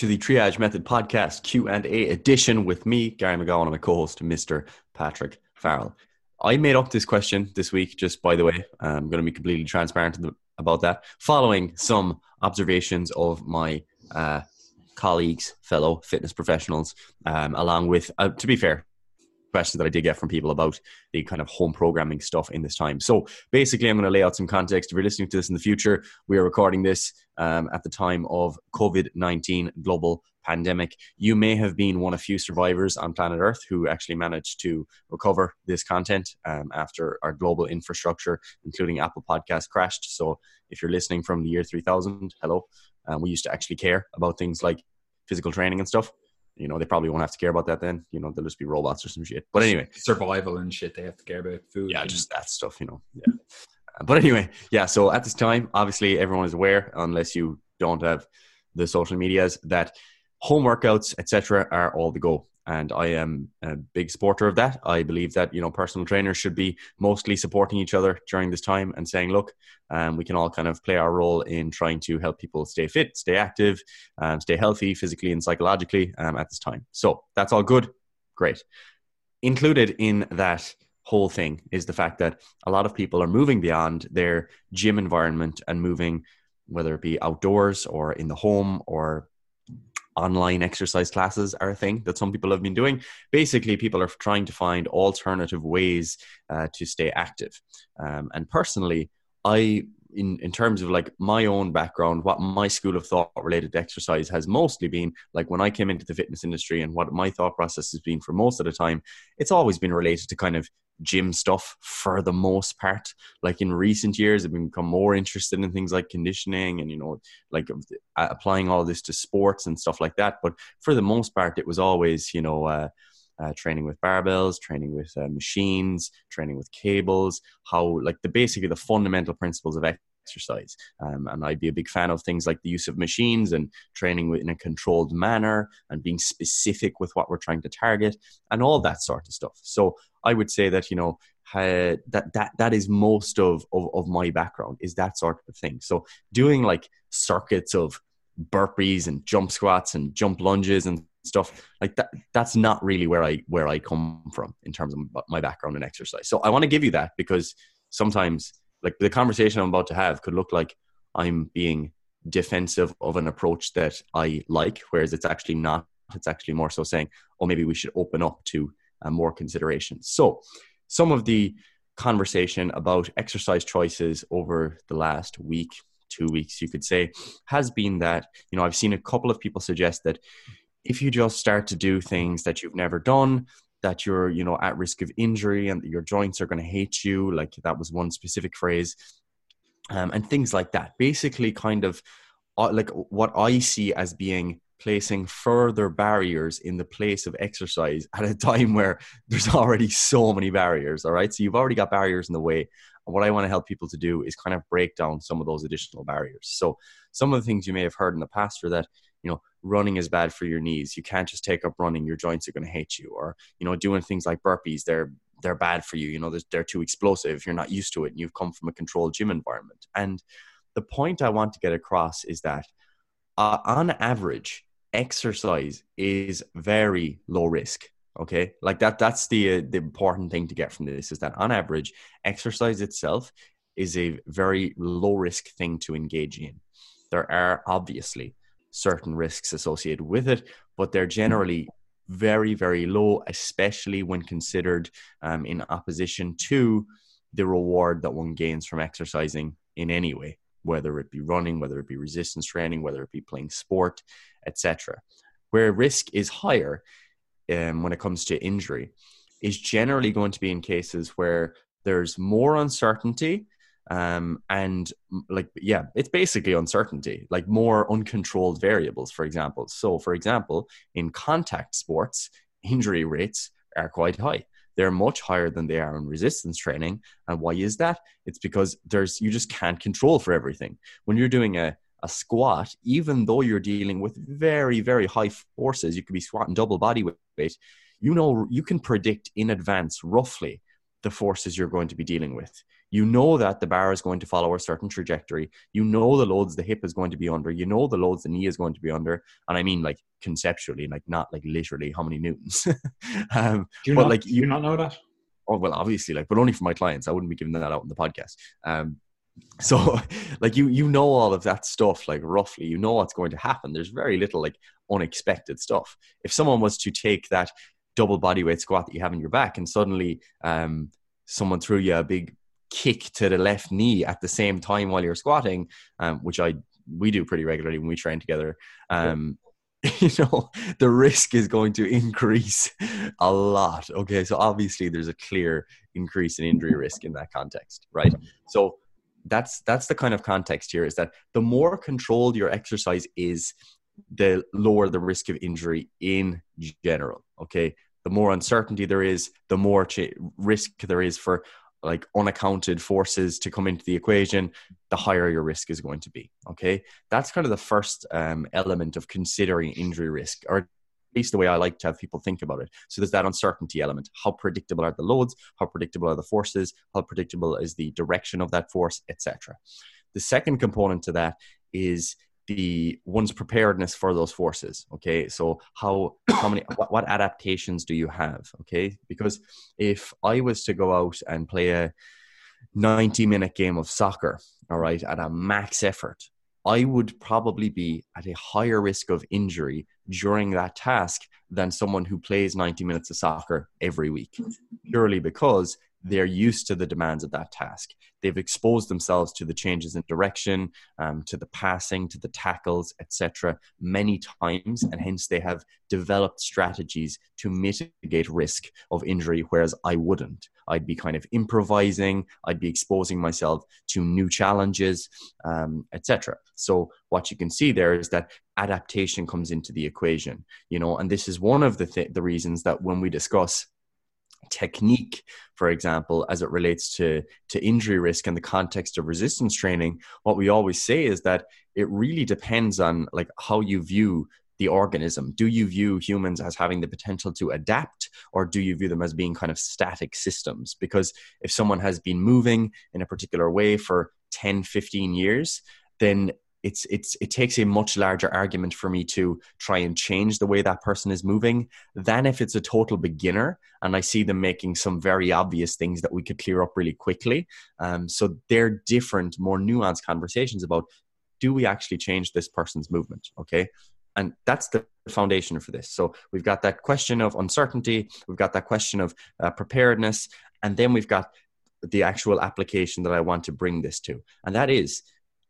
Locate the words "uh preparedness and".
469.42-470.76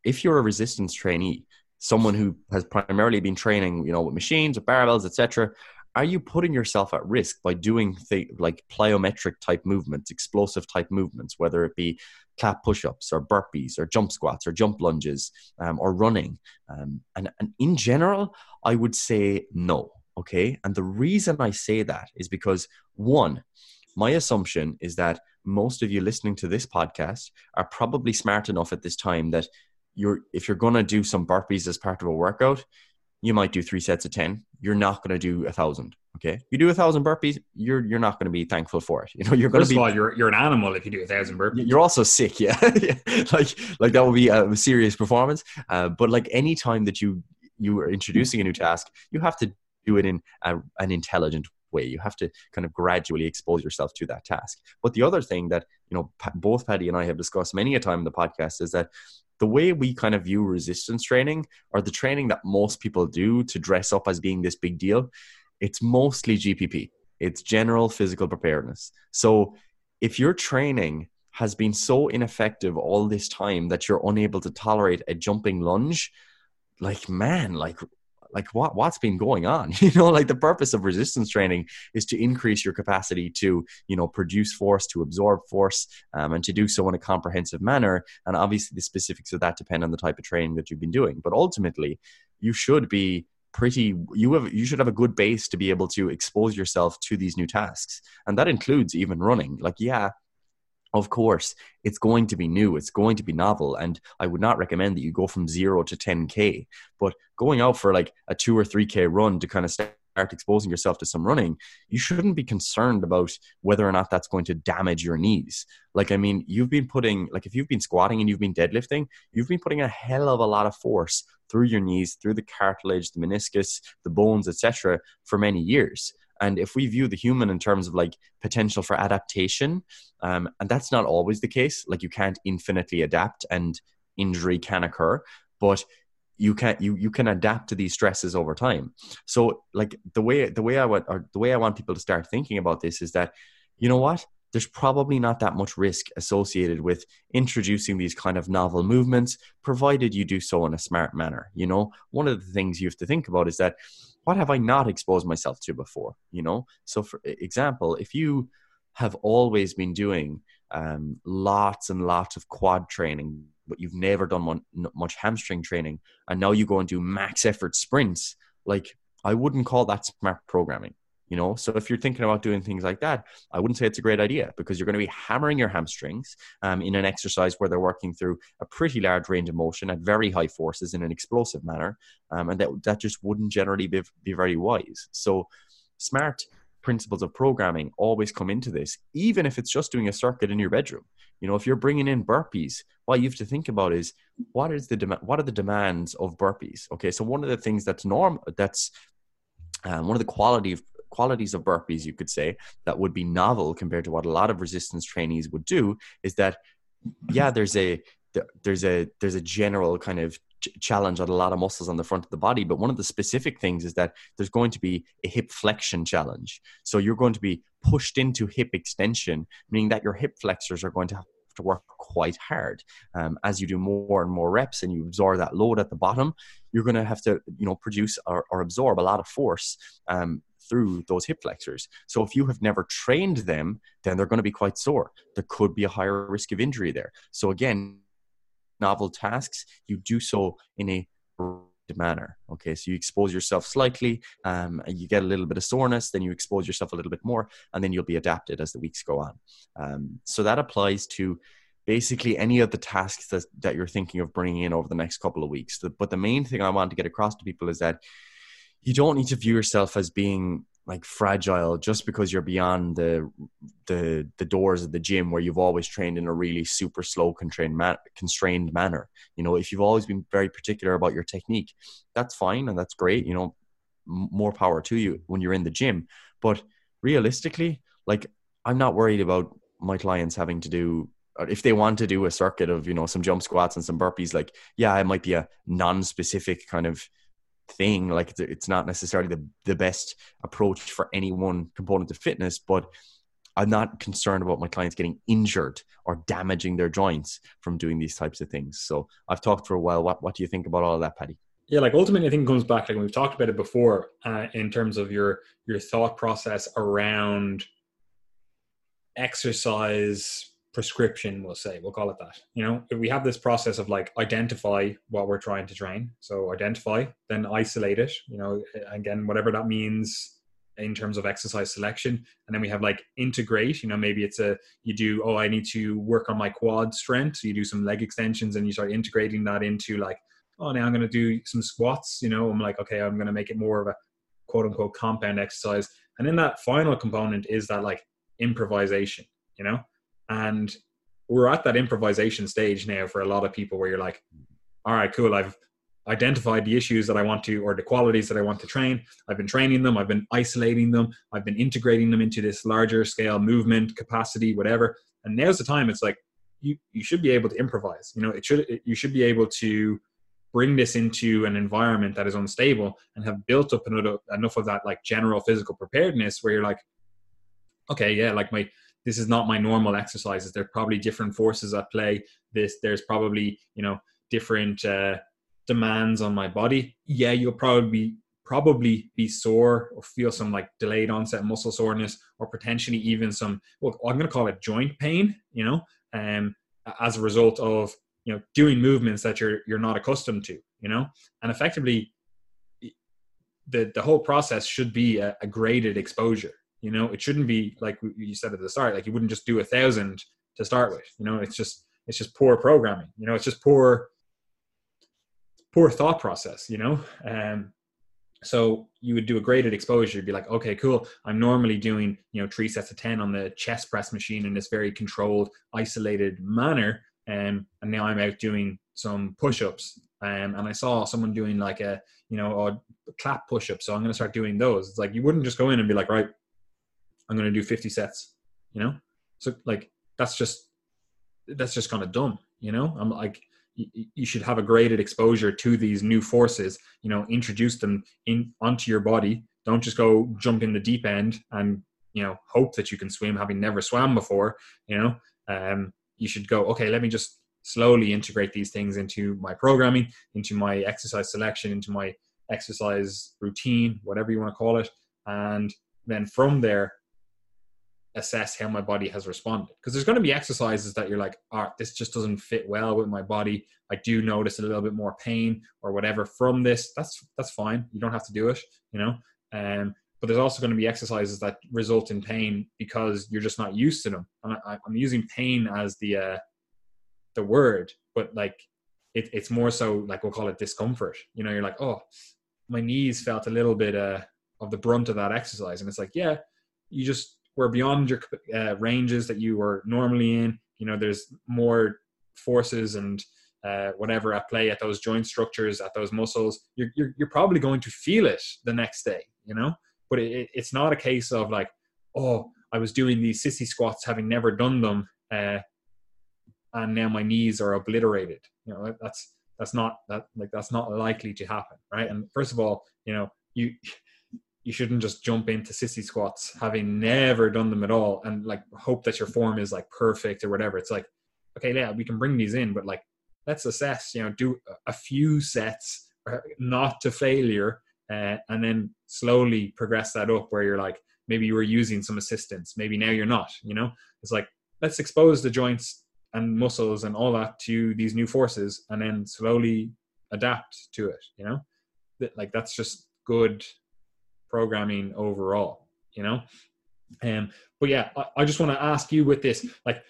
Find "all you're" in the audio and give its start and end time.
39.81-40.15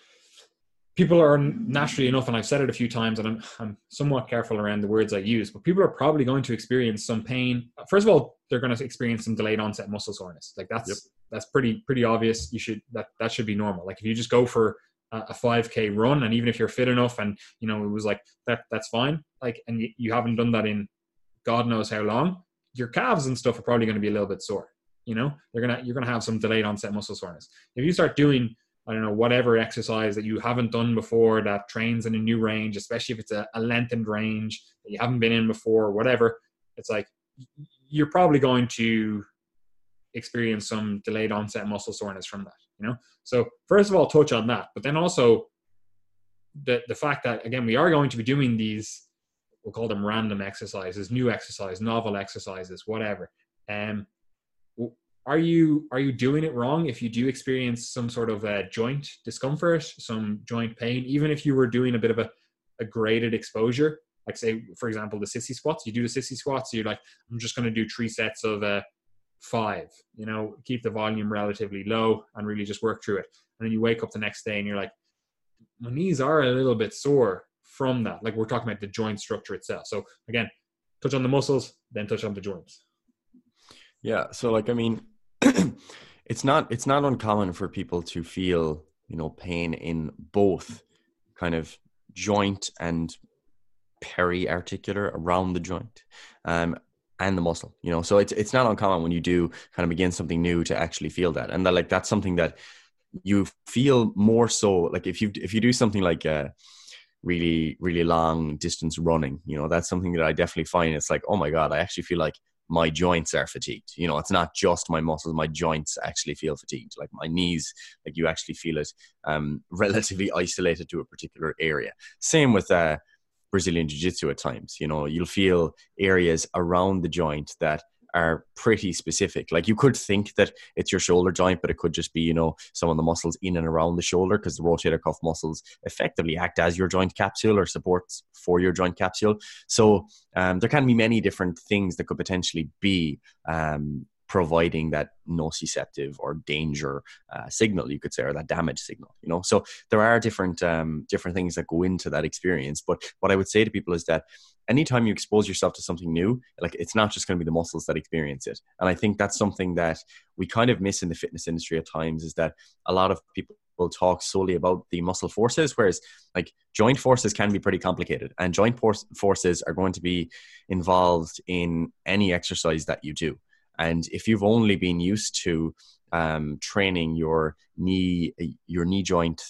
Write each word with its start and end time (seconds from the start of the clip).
people 0.95 1.21
are 1.21 1.38
naturally 1.38 2.08
enough, 2.08 2.27
and 2.27 2.36
I've 2.36 2.45
said 2.45 2.62
it 2.62 2.69
a 2.69 2.73
few 2.73 2.89
times, 2.89 3.19
and 3.19 3.27
I'm, 3.27 3.43
I'm 3.60 3.77
somewhat 3.89 4.27
careful 4.27 4.58
around 4.58 4.82
the 4.82 4.88
words 4.88 5.13
I 5.13 5.19
use, 5.19 5.49
but 5.49 5.63
people 5.63 5.82
are 5.82 5.88
probably 5.88 6.25
going 6.25 6.43
to 6.43 6.54
experience 6.54 7.06
some 7.06 7.23
pain. 7.23 7.69
First 7.89 8.08
of 8.08 8.13
all, 8.13 8.38
they're 8.49 8.60
going 8.60 8.75
to 8.75 8.84
experience 8.84 9.25
some 9.25 9.36
delayed 9.36 9.60
onset 9.60 9.89
muscle 9.89 10.13
soreness. 10.13 10.54
Like 10.58 10.67
that's 10.69 10.89
yep. 10.89 10.97
that's 11.32 11.45
pretty 11.45 11.84
pretty 11.86 12.04
obvious. 12.04 12.51
You 12.51 12.60
should 12.60 12.82
that 12.91 13.08
that 13.19 13.32
should 13.32 13.45
be 13.45 13.56
normal. 13.56 13.86
Like 13.86 13.99
if 13.99 14.06
you 14.06 14.13
just 14.13 14.30
go 14.30 14.45
for 14.45 14.77
a 15.13 15.34
5k 15.34 15.95
run, 15.95 16.23
and 16.23 16.34
even 16.34 16.47
if 16.47 16.60
you're 16.60 16.67
fit 16.67 16.88
enough, 16.88 17.19
and 17.19 17.38
you 17.60 17.67
know 17.67 17.84
it 17.84 17.89
was 17.89 18.06
like 18.06 18.21
that, 18.47 18.63
that's 18.71 18.89
fine. 18.89 19.23
Like, 19.41 19.62
and 19.67 19.82
you, 19.82 19.89
you 19.97 20.13
haven't 20.13 20.36
done 20.36 20.51
that 20.51 20.65
in 20.65 20.88
God 21.45 21.67
knows 21.67 21.89
how 21.89 22.01
long 22.01 22.43
your 22.73 22.88
calves 22.88 23.27
and 23.27 23.38
stuff 23.38 23.60
are 23.60 23.63
probably 23.63 23.86
going 23.86 23.95
to 23.95 24.01
be 24.01 24.07
a 24.07 24.12
little 24.12 24.27
bit 24.27 24.41
sore. 24.41 24.69
You 25.05 25.15
know, 25.15 25.34
they're 25.51 25.62
gonna 25.65 25.81
you're 25.84 25.95
gonna 25.95 26.05
have 26.05 26.23
some 26.23 26.39
delayed 26.39 26.63
onset 26.63 26.93
muscle 26.93 27.15
soreness. 27.15 27.49
If 27.75 27.84
you 27.84 27.91
start 27.91 28.15
doing 28.15 28.55
I 28.88 28.93
don't 28.93 29.03
know 29.03 29.13
whatever 29.13 29.57
exercise 29.57 30.15
that 30.15 30.25
you 30.25 30.39
haven't 30.39 30.71
done 30.71 30.95
before 30.95 31.41
that 31.43 31.67
trains 31.69 32.05
in 32.05 32.15
a 32.15 32.17
new 32.17 32.39
range, 32.39 32.77
especially 32.77 33.13
if 33.13 33.19
it's 33.19 33.31
a, 33.31 33.47
a 33.53 33.62
lengthened 33.62 34.07
range 34.07 34.63
that 34.84 34.91
you 34.91 34.99
haven't 34.99 35.19
been 35.19 35.31
in 35.31 35.47
before, 35.47 35.91
whatever, 35.91 36.39
it's 36.77 36.89
like 36.89 37.07
you're 37.88 38.10
probably 38.10 38.39
going 38.39 38.67
to 38.67 39.23
experience 40.13 40.67
some 40.67 41.01
delayed 41.05 41.31
onset 41.31 41.67
muscle 41.67 41.93
soreness 41.93 42.25
from 42.25 42.43
that. 42.43 42.53
You 42.79 42.88
know, 42.88 42.95
so 43.23 43.45
first 43.67 43.89
of 43.89 43.95
all, 43.95 44.07
touch 44.07 44.31
on 44.31 44.47
that, 44.47 44.67
but 44.73 44.84
then 44.84 44.97
also 44.97 45.45
the 46.63 46.81
the 46.88 46.95
fact 46.95 47.23
that 47.23 47.45
again 47.45 47.65
we 47.65 47.75
are 47.75 47.89
going 47.89 48.10
to 48.10 48.17
be 48.17 48.23
doing 48.23 48.57
these 48.57 49.07
we'll 49.63 49.74
call 49.74 49.88
them 49.88 50.06
random 50.06 50.41
exercises, 50.41 51.12
new 51.12 51.30
exercise, 51.30 51.82
novel 51.82 52.17
exercises, 52.17 52.84
whatever. 52.86 53.30
Um, 53.69 54.08
are 55.26 55.38
you 55.38 55.88
are 55.91 56.00
you 56.00 56.12
doing 56.12 56.43
it 56.43 56.54
wrong 56.54 56.88
if 56.88 57.02
you 57.02 57.10
do 57.10 57.28
experience 57.28 57.89
some 57.89 58.10
sort 58.10 58.30
of 58.30 58.43
joint 58.71 59.08
discomfort, 59.24 59.84
some 59.84 60.39
joint 60.45 60.76
pain, 60.78 61.04
even 61.06 61.30
if 61.30 61.45
you 61.45 61.54
were 61.54 61.67
doing 61.67 61.95
a 61.95 62.00
bit 62.00 62.12
of 62.12 62.19
a, 62.19 62.30
a 62.80 62.86
graded 62.86 63.34
exposure? 63.34 64.00
Like 64.26 64.38
say, 64.38 64.63
for 64.80 64.88
example, 64.88 65.19
the 65.19 65.26
sissy 65.26 65.54
squats. 65.54 65.86
You 65.86 65.93
do 65.93 66.02
the 66.02 66.08
sissy 66.08 66.36
squats. 66.36 66.74
You're 66.74 66.86
like, 66.86 67.00
I'm 67.32 67.39
just 67.39 67.56
going 67.56 67.65
to 67.65 67.71
do 67.71 67.88
three 67.88 68.10
sets 68.10 68.43
of 68.43 68.63
uh, 68.63 68.82
five. 69.41 69.89
You 70.15 70.26
know, 70.26 70.56
keep 70.65 70.84
the 70.84 70.89
volume 70.89 71.32
relatively 71.32 71.84
low 71.86 72.24
and 72.36 72.47
really 72.47 72.65
just 72.65 72.84
work 72.84 73.04
through 73.04 73.17
it. 73.17 73.28
And 73.60 73.67
then 73.67 73.71
you 73.71 73.82
wake 73.82 74.04
up 74.04 74.12
the 74.12 74.19
next 74.19 74.43
day 74.43 74.58
and 74.58 74.67
you're 74.67 74.78
like, 74.78 74.91
my 75.80 75.91
knees 75.91 76.21
are 76.21 76.41
a 76.41 76.52
little 76.52 76.76
bit 76.76 76.93
sore 76.93 77.43
from 77.71 78.03
that. 78.03 78.23
Like 78.23 78.36
we're 78.36 78.45
talking 78.45 78.69
about 78.69 78.81
the 78.81 78.88
joint 78.88 79.19
structure 79.19 79.55
itself. 79.55 79.84
So 79.86 80.03
again, 80.27 80.49
touch 81.01 81.13
on 81.13 81.23
the 81.23 81.29
muscles, 81.29 81.73
then 81.91 82.07
touch 82.07 82.23
on 82.23 82.34
the 82.34 82.41
joints. 82.41 82.84
Yeah. 84.01 84.31
So 84.31 84.51
like 84.51 84.69
I 84.69 84.73
mean, 84.73 85.01
it's 86.25 86.43
not 86.43 86.71
it's 86.71 86.88
not 86.88 87.05
uncommon 87.05 87.53
for 87.53 87.67
people 87.67 88.01
to 88.03 88.23
feel 88.23 88.84
you 89.07 89.17
know 89.17 89.29
pain 89.29 89.73
in 89.73 90.12
both 90.17 90.84
kind 91.36 91.55
of 91.55 91.77
joint 92.13 92.69
and 92.79 93.15
peri-articular 94.01 95.12
around 95.13 95.53
the 95.53 95.60
joint 95.60 96.03
um, 96.45 96.75
and 97.19 97.38
the 97.38 97.41
muscle 97.41 97.75
you 97.81 97.91
know 97.91 98.01
so 98.01 98.17
it's 98.17 98.31
it's 98.31 98.53
not 98.53 98.65
uncommon 98.65 99.03
when 99.03 99.12
you 99.12 99.19
do 99.19 99.49
kind 99.73 99.84
of 99.84 99.89
begin 99.89 100.12
something 100.12 100.41
new 100.41 100.63
to 100.63 100.75
actually 100.75 101.10
feel 101.10 101.31
that 101.31 101.51
and 101.51 101.65
that 101.65 101.73
like 101.73 101.89
that's 101.89 102.10
something 102.10 102.38
that 102.38 102.57
you 103.23 103.45
feel 103.67 104.12
more 104.15 104.47
so 104.47 104.84
like 104.84 105.05
if 105.05 105.21
you 105.21 105.31
if 105.36 105.53
you 105.53 105.62
do 105.62 105.73
something 105.73 106.01
like 106.01 106.25
uh 106.25 106.47
really 107.23 107.77
really 107.79 108.03
long 108.03 108.57
distance 108.57 108.97
running 108.97 109.39
you 109.45 109.57
know 109.57 109.67
that's 109.67 109.88
something 109.88 110.13
that 110.13 110.25
i 110.25 110.31
definitely 110.31 110.63
find 110.65 110.95
it's 110.95 111.10
like 111.10 111.21
oh 111.27 111.36
my 111.36 111.49
god 111.51 111.71
i 111.71 111.77
actually 111.77 112.03
feel 112.03 112.17
like 112.17 112.36
my 112.71 112.89
joints 112.89 113.34
are 113.34 113.45
fatigued. 113.45 113.91
You 113.97 114.07
know 114.07 114.17
it's 114.17 114.31
not 114.31 114.55
just 114.55 114.89
my 114.89 115.01
muscles 115.01 115.36
my 115.36 115.45
joints 115.45 115.97
actually 116.03 116.36
feel 116.36 116.55
fatigued. 116.55 116.93
Like 116.97 117.10
my 117.12 117.27
knees 117.27 117.73
like 118.05 118.15
you 118.15 118.27
actually 118.27 118.55
feel 118.55 118.77
it 118.77 118.91
um, 119.25 119.63
relatively 119.71 120.31
isolated 120.31 120.89
to 120.89 121.01
a 121.01 121.05
particular 121.05 121.53
area. 121.60 121.91
Same 122.19 122.53
with 122.53 122.71
uh, 122.71 122.97
brazilian 123.51 123.89
jiu-jitsu 123.89 124.29
at 124.29 124.38
times. 124.38 124.77
You 124.79 124.88
know 124.88 125.05
you'll 125.05 125.25
feel 125.25 125.73
areas 125.99 126.47
around 126.55 127.01
the 127.01 127.10
joint 127.10 127.55
that 127.60 127.84
are 128.13 128.45
pretty 128.56 128.93
specific. 128.93 129.52
Like 129.52 129.67
you 129.67 129.76
could 129.76 129.95
think 129.95 130.36
that 130.36 130.52
it's 130.76 130.91
your 130.91 131.00
shoulder 131.00 131.32
joint, 131.32 131.62
but 131.62 131.69
it 131.69 131.78
could 131.78 131.93
just 131.93 132.13
be, 132.13 132.21
you 132.21 132.34
know, 132.34 132.56
some 132.74 132.89
of 132.89 132.97
the 132.97 133.04
muscles 133.04 133.38
in 133.41 133.58
and 133.58 133.67
around 133.67 133.95
the 133.95 134.02
shoulder 134.02 134.38
because 134.38 134.58
the 134.58 134.63
rotator 134.63 135.02
cuff 135.02 135.17
muscles 135.24 135.63
effectively 135.84 136.38
act 136.38 136.60
as 136.60 136.78
your 136.78 136.88
joint 136.88 137.15
capsule 137.15 137.58
or 137.58 137.65
supports 137.65 138.24
for 138.34 138.60
your 138.60 138.71
joint 138.71 138.97
capsule. 138.97 139.38
So 139.67 140.08
um, 140.36 140.60
there 140.60 140.69
can 140.69 140.86
be 140.86 140.93
many 140.93 141.21
different 141.21 141.60
things 141.60 141.95
that 141.95 142.06
could 142.06 142.17
potentially 142.17 142.69
be 142.80 143.19
um, 143.47 144.06
providing 144.32 144.91
that 144.91 145.10
nociceptive 145.28 146.15
or 146.17 146.36
danger 146.45 147.04
uh, 147.36 147.50
signal, 147.50 147.91
you 147.91 148.00
could 148.00 148.13
say, 148.13 148.24
or 148.24 148.32
that 148.32 148.47
damage 148.47 148.80
signal. 148.80 149.13
You 149.21 149.28
know, 149.28 149.41
so 149.41 149.65
there 149.89 150.02
are 150.02 150.21
different 150.21 150.63
um, 150.63 151.06
different 151.10 151.36
things 151.36 151.56
that 151.56 151.67
go 151.67 151.84
into 151.84 152.10
that 152.12 152.24
experience. 152.24 152.82
But 152.82 153.04
what 153.19 153.30
I 153.30 153.36
would 153.36 153.50
say 153.50 153.65
to 153.65 153.69
people 153.69 153.93
is 153.93 154.06
that 154.06 154.24
anytime 154.69 155.06
you 155.06 155.13
expose 155.13 155.47
yourself 155.47 155.74
to 155.74 155.82
something 155.82 156.12
new, 156.12 156.41
like 156.60 156.76
it's 156.76 156.95
not 156.95 157.12
just 157.12 157.28
going 157.28 157.38
to 157.38 157.43
be 157.43 157.47
the 157.47 157.52
muscles 157.52 157.86
that 157.86 157.97
experience 157.97 158.47
it. 158.47 158.60
And 158.80 158.89
I 158.89 158.95
think 158.95 159.17
that's 159.17 159.38
something 159.38 159.76
that 159.76 160.00
we 160.38 160.47
kind 160.47 160.69
of 160.69 160.82
miss 160.82 161.04
in 161.04 161.10
the 161.10 161.15
fitness 161.15 161.47
industry 161.47 161.78
at 161.78 161.88
times 161.88 162.24
is 162.24 162.34
that 162.36 162.54
a 162.86 162.93
lot 162.93 163.12
of 163.12 163.19
people 163.36 163.56
will 163.78 163.89
talk 163.89 164.21
solely 164.21 164.56
about 164.56 164.86
the 164.91 165.02
muscle 165.02 165.30
forces, 165.30 165.76
whereas 165.76 166.00
like 166.36 166.54
joint 166.74 167.00
forces 167.00 167.34
can 167.34 167.52
be 167.52 167.60
pretty 167.60 167.80
complicated, 167.80 168.34
and 168.39 168.54
joint 168.54 168.80
forces 169.15 169.62
are 169.63 169.74
going 169.74 169.93
to 169.93 170.02
be 170.02 170.30
involved 170.69 171.41
in 171.47 171.91
any 172.06 172.34
exercise 172.34 172.86
that 172.86 173.04
you 173.04 173.13
do. 173.13 173.39
And 173.80 174.08
if 174.12 174.28
you've 174.28 174.43
only 174.43 174.76
been 174.76 175.00
used 175.00 175.41
to 175.43 175.74
um, 176.12 176.60
training 176.62 177.15
your 177.15 177.56
knee, 177.78 178.34
your 178.67 178.86
knee 178.86 179.02
joint 179.02 179.41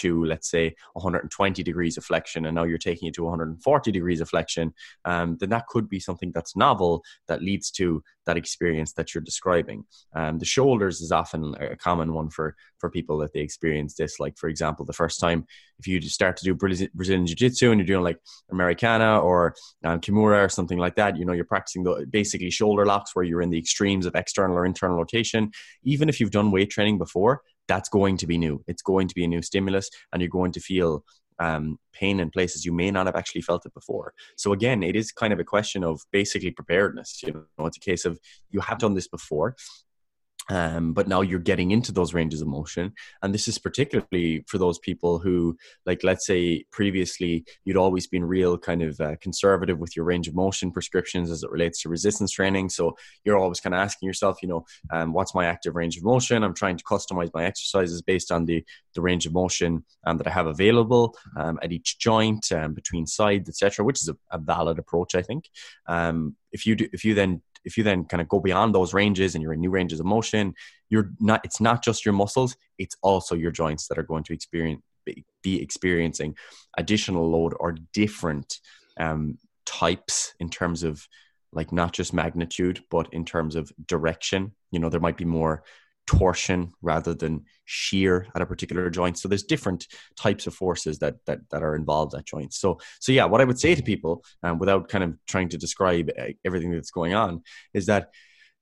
to 0.00 0.24
let's 0.24 0.50
say 0.50 0.74
120 0.94 1.62
degrees 1.62 1.96
of 1.96 2.04
flexion 2.04 2.46
and 2.46 2.54
now 2.54 2.64
you're 2.64 2.78
taking 2.78 3.08
it 3.08 3.14
to 3.14 3.24
140 3.24 3.92
degrees 3.92 4.20
of 4.20 4.28
flexion 4.28 4.72
um, 5.04 5.36
then 5.40 5.50
that 5.50 5.66
could 5.68 5.88
be 5.88 6.00
something 6.00 6.32
that's 6.34 6.56
novel 6.56 7.02
that 7.28 7.42
leads 7.42 7.70
to 7.70 8.02
that 8.26 8.36
experience 8.36 8.92
that 8.94 9.14
you're 9.14 9.22
describing. 9.22 9.84
Um, 10.14 10.38
the 10.38 10.44
shoulders 10.44 11.00
is 11.00 11.12
often 11.12 11.54
a 11.60 11.76
common 11.76 12.12
one 12.12 12.28
for 12.28 12.56
for 12.78 12.90
people 12.90 13.18
that 13.18 13.32
they 13.32 13.40
experience 13.40 13.94
this. 13.94 14.20
Like 14.20 14.36
for 14.36 14.48
example 14.48 14.84
the 14.84 14.92
first 14.92 15.20
time 15.20 15.46
if 15.78 15.86
you 15.86 16.00
start 16.02 16.36
to 16.38 16.44
do 16.44 16.54
brazilian 16.54 17.26
jiu-jitsu 17.26 17.70
and 17.70 17.78
you're 17.78 17.86
doing 17.86 18.02
like 18.02 18.18
americana 18.50 19.20
or 19.20 19.54
um, 19.84 20.00
kimura 20.00 20.42
or 20.42 20.48
something 20.48 20.78
like 20.78 20.96
that 20.96 21.18
you 21.18 21.24
know 21.26 21.34
you're 21.34 21.44
practicing 21.44 21.84
the 21.84 22.06
basically 22.08 22.50
shoulder 22.50 22.86
locks 22.86 23.14
where 23.14 23.24
you're 23.24 23.42
in 23.42 23.50
the 23.50 23.58
extremes 23.58 24.06
of 24.06 24.14
external 24.14 24.56
or 24.56 24.66
internal 24.66 24.96
rotation. 24.96 25.50
Even 25.82 26.08
if 26.08 26.20
you've 26.20 26.30
done 26.30 26.50
weight 26.50 26.70
training 26.70 26.98
before 26.98 27.42
that's 27.68 27.88
going 27.88 28.16
to 28.18 28.26
be 28.26 28.38
new. 28.38 28.62
It's 28.66 28.82
going 28.82 29.08
to 29.08 29.14
be 29.14 29.24
a 29.24 29.28
new 29.28 29.42
stimulus, 29.42 29.90
and 30.12 30.22
you're 30.22 30.28
going 30.28 30.52
to 30.52 30.60
feel 30.60 31.04
um, 31.38 31.78
pain 31.92 32.20
in 32.20 32.30
places 32.30 32.64
you 32.64 32.72
may 32.72 32.90
not 32.90 33.06
have 33.06 33.16
actually 33.16 33.42
felt 33.42 33.66
it 33.66 33.74
before. 33.74 34.14
So 34.36 34.52
again, 34.52 34.82
it 34.82 34.96
is 34.96 35.12
kind 35.12 35.32
of 35.32 35.38
a 35.38 35.44
question 35.44 35.84
of 35.84 36.00
basically 36.12 36.50
preparedness. 36.50 37.22
You 37.22 37.46
know, 37.58 37.66
it's 37.66 37.76
a 37.76 37.80
case 37.80 38.04
of 38.04 38.18
you 38.50 38.60
have 38.60 38.78
done 38.78 38.94
this 38.94 39.08
before. 39.08 39.56
Um, 40.48 40.92
but 40.92 41.08
now 41.08 41.20
you're 41.22 41.38
getting 41.38 41.70
into 41.70 41.92
those 41.92 42.14
ranges 42.14 42.40
of 42.40 42.48
motion. 42.48 42.92
And 43.22 43.34
this 43.34 43.48
is 43.48 43.58
particularly 43.58 44.44
for 44.46 44.58
those 44.58 44.78
people 44.78 45.18
who 45.18 45.56
like 45.84 46.04
let's 46.04 46.26
say 46.26 46.64
previously 46.70 47.44
you'd 47.64 47.76
always 47.76 48.06
been 48.06 48.24
real 48.24 48.56
kind 48.56 48.82
of 48.82 49.00
uh, 49.00 49.16
conservative 49.20 49.78
with 49.78 49.96
your 49.96 50.04
range 50.04 50.28
of 50.28 50.34
motion 50.34 50.70
prescriptions 50.70 51.30
as 51.30 51.42
it 51.42 51.50
relates 51.50 51.82
to 51.82 51.88
resistance 51.88 52.30
training. 52.30 52.68
So 52.70 52.96
you're 53.24 53.38
always 53.38 53.60
kind 53.60 53.74
of 53.74 53.80
asking 53.80 54.06
yourself 54.06 54.38
you 54.42 54.48
know 54.48 54.64
um, 54.90 55.12
what's 55.12 55.34
my 55.34 55.46
active 55.46 55.74
range 55.74 55.96
of 55.96 56.04
motion? 56.04 56.42
I'm 56.42 56.54
trying 56.54 56.76
to 56.76 56.84
customize 56.84 57.30
my 57.34 57.44
exercises 57.44 58.02
based 58.02 58.30
on 58.30 58.44
the 58.44 58.64
the 58.94 59.02
range 59.02 59.26
of 59.26 59.32
motion 59.32 59.84
um, 60.06 60.16
that 60.16 60.26
i 60.26 60.30
have 60.30 60.46
available 60.46 61.14
um, 61.36 61.58
at 61.62 61.70
each 61.70 61.98
joint 61.98 62.50
um, 62.50 62.72
between 62.72 63.06
sides 63.06 63.48
etc 63.48 63.84
which 63.84 64.00
is 64.00 64.08
a, 64.08 64.16
a, 64.30 64.38
valid 64.38 64.78
approach 64.78 65.14
i 65.14 65.22
think. 65.22 65.48
Um, 65.86 66.34
if 66.52 66.66
you 66.66 66.74
do 66.74 66.88
if 66.92 67.04
you 67.04 67.14
then 67.14 67.42
if 67.66 67.76
you 67.76 67.84
then 67.84 68.04
kind 68.04 68.20
of 68.22 68.28
go 68.28 68.40
beyond 68.40 68.74
those 68.74 68.94
ranges 68.94 69.34
and 69.34 69.42
you're 69.42 69.52
in 69.52 69.60
new 69.60 69.70
ranges 69.70 70.00
of 70.00 70.06
motion, 70.06 70.54
you're 70.88 71.10
not. 71.20 71.42
It's 71.44 71.60
not 71.60 71.84
just 71.84 72.06
your 72.06 72.14
muscles; 72.14 72.56
it's 72.78 72.96
also 73.02 73.34
your 73.34 73.50
joints 73.50 73.88
that 73.88 73.98
are 73.98 74.02
going 74.02 74.24
to 74.24 74.32
experience 74.32 74.82
be 75.42 75.62
experiencing 75.62 76.34
additional 76.76 77.30
load 77.30 77.54
or 77.60 77.76
different 77.92 78.58
um, 78.98 79.38
types 79.64 80.34
in 80.40 80.48
terms 80.48 80.82
of 80.82 81.06
like 81.52 81.72
not 81.72 81.92
just 81.92 82.12
magnitude, 82.12 82.82
but 82.90 83.12
in 83.12 83.24
terms 83.24 83.54
of 83.56 83.72
direction. 83.86 84.52
You 84.70 84.80
know, 84.80 84.88
there 84.88 85.00
might 85.00 85.16
be 85.16 85.24
more 85.24 85.62
torsion 86.06 86.72
rather 86.82 87.14
than 87.14 87.44
shear 87.64 88.26
at 88.34 88.42
a 88.42 88.46
particular 88.46 88.88
joint. 88.90 89.18
So 89.18 89.28
there's 89.28 89.42
different 89.42 89.86
types 90.16 90.46
of 90.46 90.54
forces 90.54 90.98
that 91.00 91.16
that, 91.26 91.40
that 91.50 91.62
are 91.62 91.76
involved 91.76 92.14
at 92.14 92.24
joints. 92.24 92.58
So 92.58 92.78
so 93.00 93.12
yeah, 93.12 93.24
what 93.24 93.40
I 93.40 93.44
would 93.44 93.58
say 93.58 93.74
to 93.74 93.82
people, 93.82 94.24
um, 94.42 94.58
without 94.58 94.88
kind 94.88 95.04
of 95.04 95.14
trying 95.26 95.48
to 95.50 95.58
describe 95.58 96.10
uh, 96.18 96.28
everything 96.44 96.70
that's 96.70 96.90
going 96.90 97.14
on, 97.14 97.42
is 97.74 97.86
that 97.86 98.10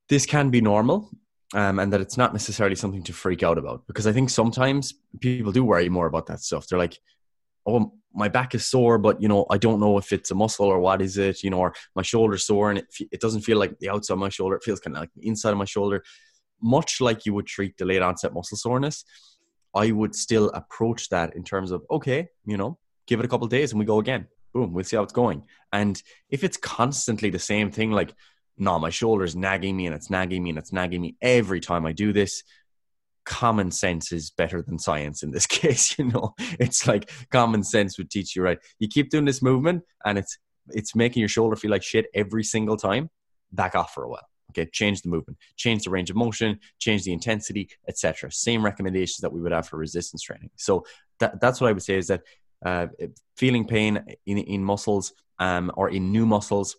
this 0.08 0.26
can 0.26 0.50
be 0.50 0.60
normal. 0.60 1.10
Um, 1.52 1.78
and 1.78 1.92
that 1.92 2.00
it's 2.00 2.16
not 2.16 2.32
necessarily 2.32 2.74
something 2.74 3.04
to 3.04 3.12
freak 3.12 3.44
out 3.44 3.58
about 3.58 3.86
because 3.86 4.08
I 4.08 4.12
think 4.12 4.28
sometimes 4.28 4.92
people 5.20 5.52
do 5.52 5.62
worry 5.62 5.88
more 5.88 6.06
about 6.06 6.26
that 6.26 6.40
stuff. 6.40 6.66
They're 6.66 6.80
like, 6.80 6.98
"Oh, 7.64 7.92
my 8.12 8.28
back 8.28 8.54
is 8.54 8.66
sore, 8.66 8.98
but 8.98 9.20
you 9.20 9.28
know, 9.28 9.46
I 9.50 9.58
don't 9.58 9.78
know 9.78 9.98
if 9.98 10.12
it's 10.12 10.32
a 10.32 10.34
muscle 10.34 10.66
or 10.66 10.80
what 10.80 11.02
is 11.02 11.16
it, 11.18 11.44
you 11.44 11.50
know, 11.50 11.58
or 11.58 11.74
my 11.94 12.02
shoulder's 12.02 12.46
sore 12.46 12.70
and 12.70 12.78
it, 12.78 12.86
it 13.12 13.20
doesn't 13.20 13.42
feel 13.42 13.58
like 13.58 13.78
the 13.78 13.88
outside 13.88 14.14
of 14.14 14.20
my 14.20 14.30
shoulder, 14.30 14.56
it 14.56 14.64
feels 14.64 14.80
kind 14.80 14.96
of 14.96 15.02
like 15.02 15.10
the 15.14 15.28
inside 15.28 15.50
of 15.50 15.58
my 15.58 15.64
shoulder 15.64 16.02
much 16.62 17.00
like 17.00 17.26
you 17.26 17.34
would 17.34 17.46
treat 17.46 17.76
delayed 17.76 18.02
onset 18.02 18.32
muscle 18.32 18.56
soreness, 18.56 19.04
I 19.74 19.90
would 19.90 20.14
still 20.14 20.50
approach 20.50 21.08
that 21.08 21.34
in 21.34 21.44
terms 21.44 21.70
of, 21.70 21.82
okay, 21.90 22.28
you 22.44 22.56
know, 22.56 22.78
give 23.06 23.20
it 23.20 23.26
a 23.26 23.28
couple 23.28 23.46
days 23.48 23.72
and 23.72 23.78
we 23.78 23.84
go 23.84 23.98
again. 23.98 24.28
Boom, 24.52 24.72
we'll 24.72 24.84
see 24.84 24.96
how 24.96 25.02
it's 25.02 25.12
going. 25.12 25.42
And 25.72 26.00
if 26.30 26.44
it's 26.44 26.56
constantly 26.56 27.30
the 27.30 27.40
same 27.40 27.72
thing, 27.72 27.90
like, 27.90 28.14
no, 28.56 28.78
my 28.78 28.90
shoulder's 28.90 29.34
nagging 29.34 29.76
me 29.76 29.86
and 29.86 29.94
it's 29.94 30.10
nagging 30.10 30.44
me 30.44 30.50
and 30.50 30.58
it's 30.58 30.72
nagging 30.72 31.00
me 31.00 31.16
every 31.20 31.58
time 31.58 31.86
I 31.86 31.92
do 31.92 32.12
this, 32.12 32.44
common 33.24 33.70
sense 33.70 34.12
is 34.12 34.30
better 34.30 34.62
than 34.62 34.78
science 34.78 35.22
in 35.22 35.32
this 35.32 35.46
case. 35.60 35.98
You 35.98 36.06
know, 36.06 36.34
it's 36.38 36.86
like 36.86 37.10
common 37.30 37.64
sense 37.64 37.98
would 37.98 38.10
teach 38.10 38.36
you, 38.36 38.42
right? 38.42 38.58
You 38.78 38.88
keep 38.88 39.10
doing 39.10 39.24
this 39.24 39.42
movement 39.42 39.82
and 40.04 40.18
it's 40.18 40.38
it's 40.68 40.94
making 40.94 41.20
your 41.20 41.28
shoulder 41.28 41.56
feel 41.56 41.70
like 41.70 41.82
shit 41.82 42.06
every 42.14 42.44
single 42.44 42.76
time. 42.76 43.10
Back 43.52 43.74
off 43.74 43.92
for 43.92 44.04
a 44.04 44.08
while. 44.08 44.26
Okay, 44.56 44.70
change 44.72 45.02
the 45.02 45.08
movement, 45.08 45.38
change 45.56 45.84
the 45.84 45.90
range 45.90 46.10
of 46.10 46.16
motion, 46.16 46.58
change 46.78 47.04
the 47.04 47.12
intensity, 47.12 47.68
etc. 47.88 48.30
Same 48.30 48.64
recommendations 48.64 49.18
that 49.18 49.32
we 49.32 49.40
would 49.40 49.52
have 49.52 49.66
for 49.66 49.76
resistance 49.76 50.22
training. 50.22 50.50
So 50.56 50.84
that, 51.18 51.40
that's 51.40 51.60
what 51.60 51.68
I 51.68 51.72
would 51.72 51.82
say 51.82 51.96
is 51.96 52.06
that 52.06 52.22
uh, 52.64 52.86
feeling 53.36 53.66
pain 53.66 54.04
in, 54.26 54.38
in 54.38 54.64
muscles 54.64 55.12
um, 55.38 55.72
or 55.74 55.90
in 55.90 56.12
new 56.12 56.24
muscles 56.24 56.76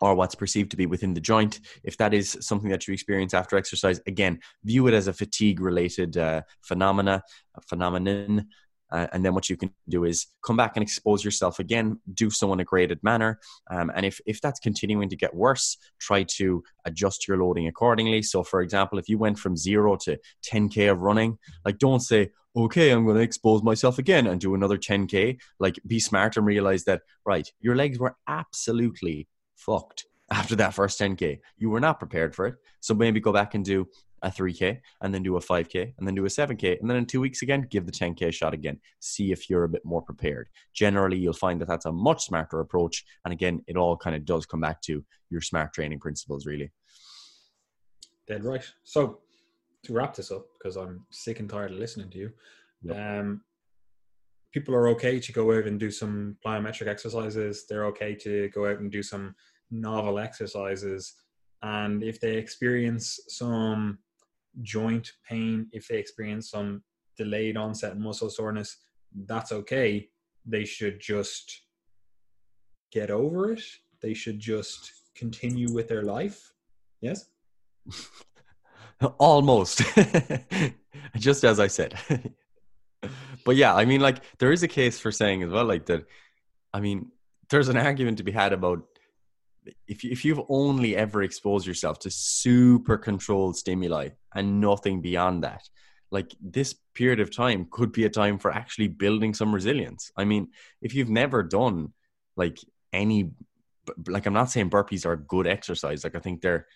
or 0.00 0.14
what's 0.14 0.34
perceived 0.34 0.70
to 0.70 0.76
be 0.76 0.86
within 0.86 1.14
the 1.14 1.20
joint. 1.20 1.60
If 1.82 1.96
that 1.96 2.14
is 2.14 2.36
something 2.40 2.70
that 2.70 2.86
you 2.86 2.94
experience 2.94 3.34
after 3.34 3.56
exercise, 3.56 4.00
again, 4.06 4.40
view 4.64 4.86
it 4.86 4.94
as 4.94 5.08
a 5.08 5.12
fatigue 5.12 5.60
related 5.60 6.16
uh, 6.16 6.42
phenomena, 6.62 7.22
phenomenon, 7.66 8.48
uh, 8.90 9.06
and 9.12 9.24
then 9.24 9.34
what 9.34 9.48
you 9.48 9.56
can 9.56 9.70
do 9.88 10.04
is 10.04 10.26
come 10.42 10.56
back 10.56 10.72
and 10.76 10.82
expose 10.82 11.24
yourself 11.24 11.58
again, 11.58 12.00
do 12.14 12.30
so 12.30 12.52
in 12.52 12.60
a 12.60 12.64
graded 12.64 12.98
manner. 13.02 13.38
Um, 13.70 13.90
and 13.94 14.06
if, 14.06 14.20
if 14.26 14.40
that's 14.40 14.60
continuing 14.60 15.08
to 15.10 15.16
get 15.16 15.34
worse, 15.34 15.76
try 16.00 16.24
to 16.36 16.62
adjust 16.84 17.28
your 17.28 17.36
loading 17.36 17.66
accordingly. 17.66 18.22
So, 18.22 18.42
for 18.42 18.62
example, 18.62 18.98
if 18.98 19.08
you 19.08 19.18
went 19.18 19.38
from 19.38 19.56
zero 19.56 19.96
to 20.04 20.18
10K 20.46 20.90
of 20.90 21.00
running, 21.00 21.38
like 21.64 21.78
don't 21.78 22.00
say, 22.00 22.30
okay, 22.56 22.90
I'm 22.90 23.04
going 23.04 23.16
to 23.16 23.22
expose 23.22 23.62
myself 23.62 23.98
again 23.98 24.26
and 24.26 24.40
do 24.40 24.54
another 24.54 24.78
10K. 24.78 25.38
Like 25.58 25.78
be 25.86 26.00
smart 26.00 26.36
and 26.36 26.46
realize 26.46 26.84
that, 26.84 27.02
right, 27.24 27.50
your 27.60 27.76
legs 27.76 27.98
were 27.98 28.16
absolutely 28.26 29.28
fucked 29.54 30.06
after 30.30 30.56
that 30.56 30.74
first 30.74 31.00
10K. 31.00 31.40
You 31.56 31.70
were 31.70 31.80
not 31.80 31.98
prepared 31.98 32.34
for 32.34 32.46
it. 32.46 32.56
So 32.80 32.94
maybe 32.94 33.20
go 33.20 33.32
back 33.32 33.54
and 33.54 33.64
do 33.64 33.88
a 34.22 34.30
3K 34.30 34.80
and 35.00 35.14
then 35.14 35.22
do 35.22 35.36
a 35.36 35.40
5K 35.40 35.94
and 35.98 36.06
then 36.06 36.14
do 36.14 36.24
a 36.24 36.28
7K. 36.28 36.80
And 36.80 36.88
then 36.88 36.96
in 36.96 37.06
two 37.06 37.20
weeks 37.20 37.42
again, 37.42 37.66
give 37.70 37.86
the 37.86 37.92
10K 37.92 38.32
shot 38.32 38.54
again. 38.54 38.78
See 39.00 39.32
if 39.32 39.48
you're 39.48 39.64
a 39.64 39.68
bit 39.68 39.84
more 39.84 40.02
prepared. 40.02 40.48
Generally, 40.74 41.18
you'll 41.18 41.32
find 41.32 41.60
that 41.60 41.68
that's 41.68 41.86
a 41.86 41.92
much 41.92 42.24
smarter 42.24 42.60
approach. 42.60 43.04
And 43.24 43.32
again, 43.32 43.62
it 43.66 43.76
all 43.76 43.96
kind 43.96 44.16
of 44.16 44.24
does 44.24 44.46
come 44.46 44.60
back 44.60 44.80
to 44.82 45.04
your 45.30 45.40
smart 45.40 45.72
training 45.72 46.00
principles, 46.00 46.46
really. 46.46 46.70
Dead 48.26 48.44
right. 48.44 48.64
So 48.84 49.20
to 49.84 49.92
wrap 49.92 50.14
this 50.14 50.30
up, 50.30 50.46
because 50.58 50.76
I'm 50.76 51.04
sick 51.10 51.40
and 51.40 51.48
tired 51.48 51.72
of 51.72 51.78
listening 51.78 52.10
to 52.10 52.18
you, 52.18 52.30
yep. 52.82 52.96
um, 52.96 53.40
people 54.52 54.74
are 54.74 54.88
okay 54.88 55.20
to 55.20 55.32
go 55.32 55.56
out 55.56 55.66
and 55.66 55.78
do 55.78 55.90
some 55.90 56.36
plyometric 56.44 56.88
exercises. 56.88 57.64
They're 57.68 57.86
okay 57.86 58.14
to 58.16 58.48
go 58.50 58.70
out 58.70 58.80
and 58.80 58.90
do 58.90 59.02
some 59.02 59.34
novel 59.70 60.18
exercises. 60.18 61.14
And 61.62 62.02
if 62.02 62.20
they 62.20 62.36
experience 62.36 63.20
some 63.28 63.98
joint 64.62 65.12
pain, 65.28 65.68
if 65.72 65.88
they 65.88 65.98
experience 65.98 66.50
some 66.50 66.82
delayed 67.16 67.56
onset 67.56 67.98
muscle 67.98 68.30
soreness, 68.30 68.76
that's 69.26 69.52
okay. 69.52 70.08
They 70.46 70.64
should 70.64 71.00
just 71.00 71.62
get 72.92 73.10
over 73.10 73.52
it. 73.52 73.62
They 74.00 74.14
should 74.14 74.38
just 74.38 74.92
continue 75.14 75.72
with 75.72 75.88
their 75.88 76.02
life. 76.02 76.52
Yes? 77.00 77.26
Almost. 79.18 79.82
just 81.16 81.44
as 81.44 81.60
I 81.60 81.66
said. 81.66 81.98
but 83.44 83.56
yeah, 83.56 83.74
I 83.74 83.84
mean, 83.84 84.00
like, 84.00 84.22
there 84.38 84.52
is 84.52 84.62
a 84.62 84.68
case 84.68 84.98
for 84.98 85.12
saying 85.12 85.42
as 85.42 85.50
well, 85.50 85.64
like, 85.64 85.86
that, 85.86 86.04
I 86.72 86.80
mean, 86.80 87.10
there's 87.50 87.68
an 87.68 87.76
argument 87.76 88.18
to 88.18 88.24
be 88.24 88.32
had 88.32 88.52
about 88.52 88.84
if 89.86 90.04
if 90.04 90.24
you've 90.24 90.42
only 90.48 90.96
ever 90.96 91.22
exposed 91.22 91.66
yourself 91.66 91.98
to 92.00 92.10
super 92.10 92.96
controlled 92.96 93.56
stimuli 93.56 94.10
and 94.34 94.60
nothing 94.60 95.00
beyond 95.00 95.44
that, 95.44 95.68
like 96.10 96.34
this 96.40 96.74
period 96.94 97.20
of 97.20 97.34
time 97.34 97.66
could 97.70 97.92
be 97.92 98.04
a 98.04 98.10
time 98.10 98.38
for 98.38 98.50
actually 98.50 98.88
building 98.88 99.34
some 99.34 99.54
resilience. 99.54 100.10
I 100.16 100.24
mean, 100.24 100.48
if 100.80 100.94
you've 100.94 101.10
never 101.10 101.42
done 101.42 101.92
like 102.36 102.58
any 102.92 103.32
like 104.06 104.26
I'm 104.26 104.34
not 104.34 104.50
saying 104.50 104.70
burpees 104.70 105.06
are 105.06 105.16
good 105.16 105.46
exercise. 105.46 106.04
Like 106.04 106.14
I 106.14 106.20
think 106.20 106.40
they're 106.40 106.66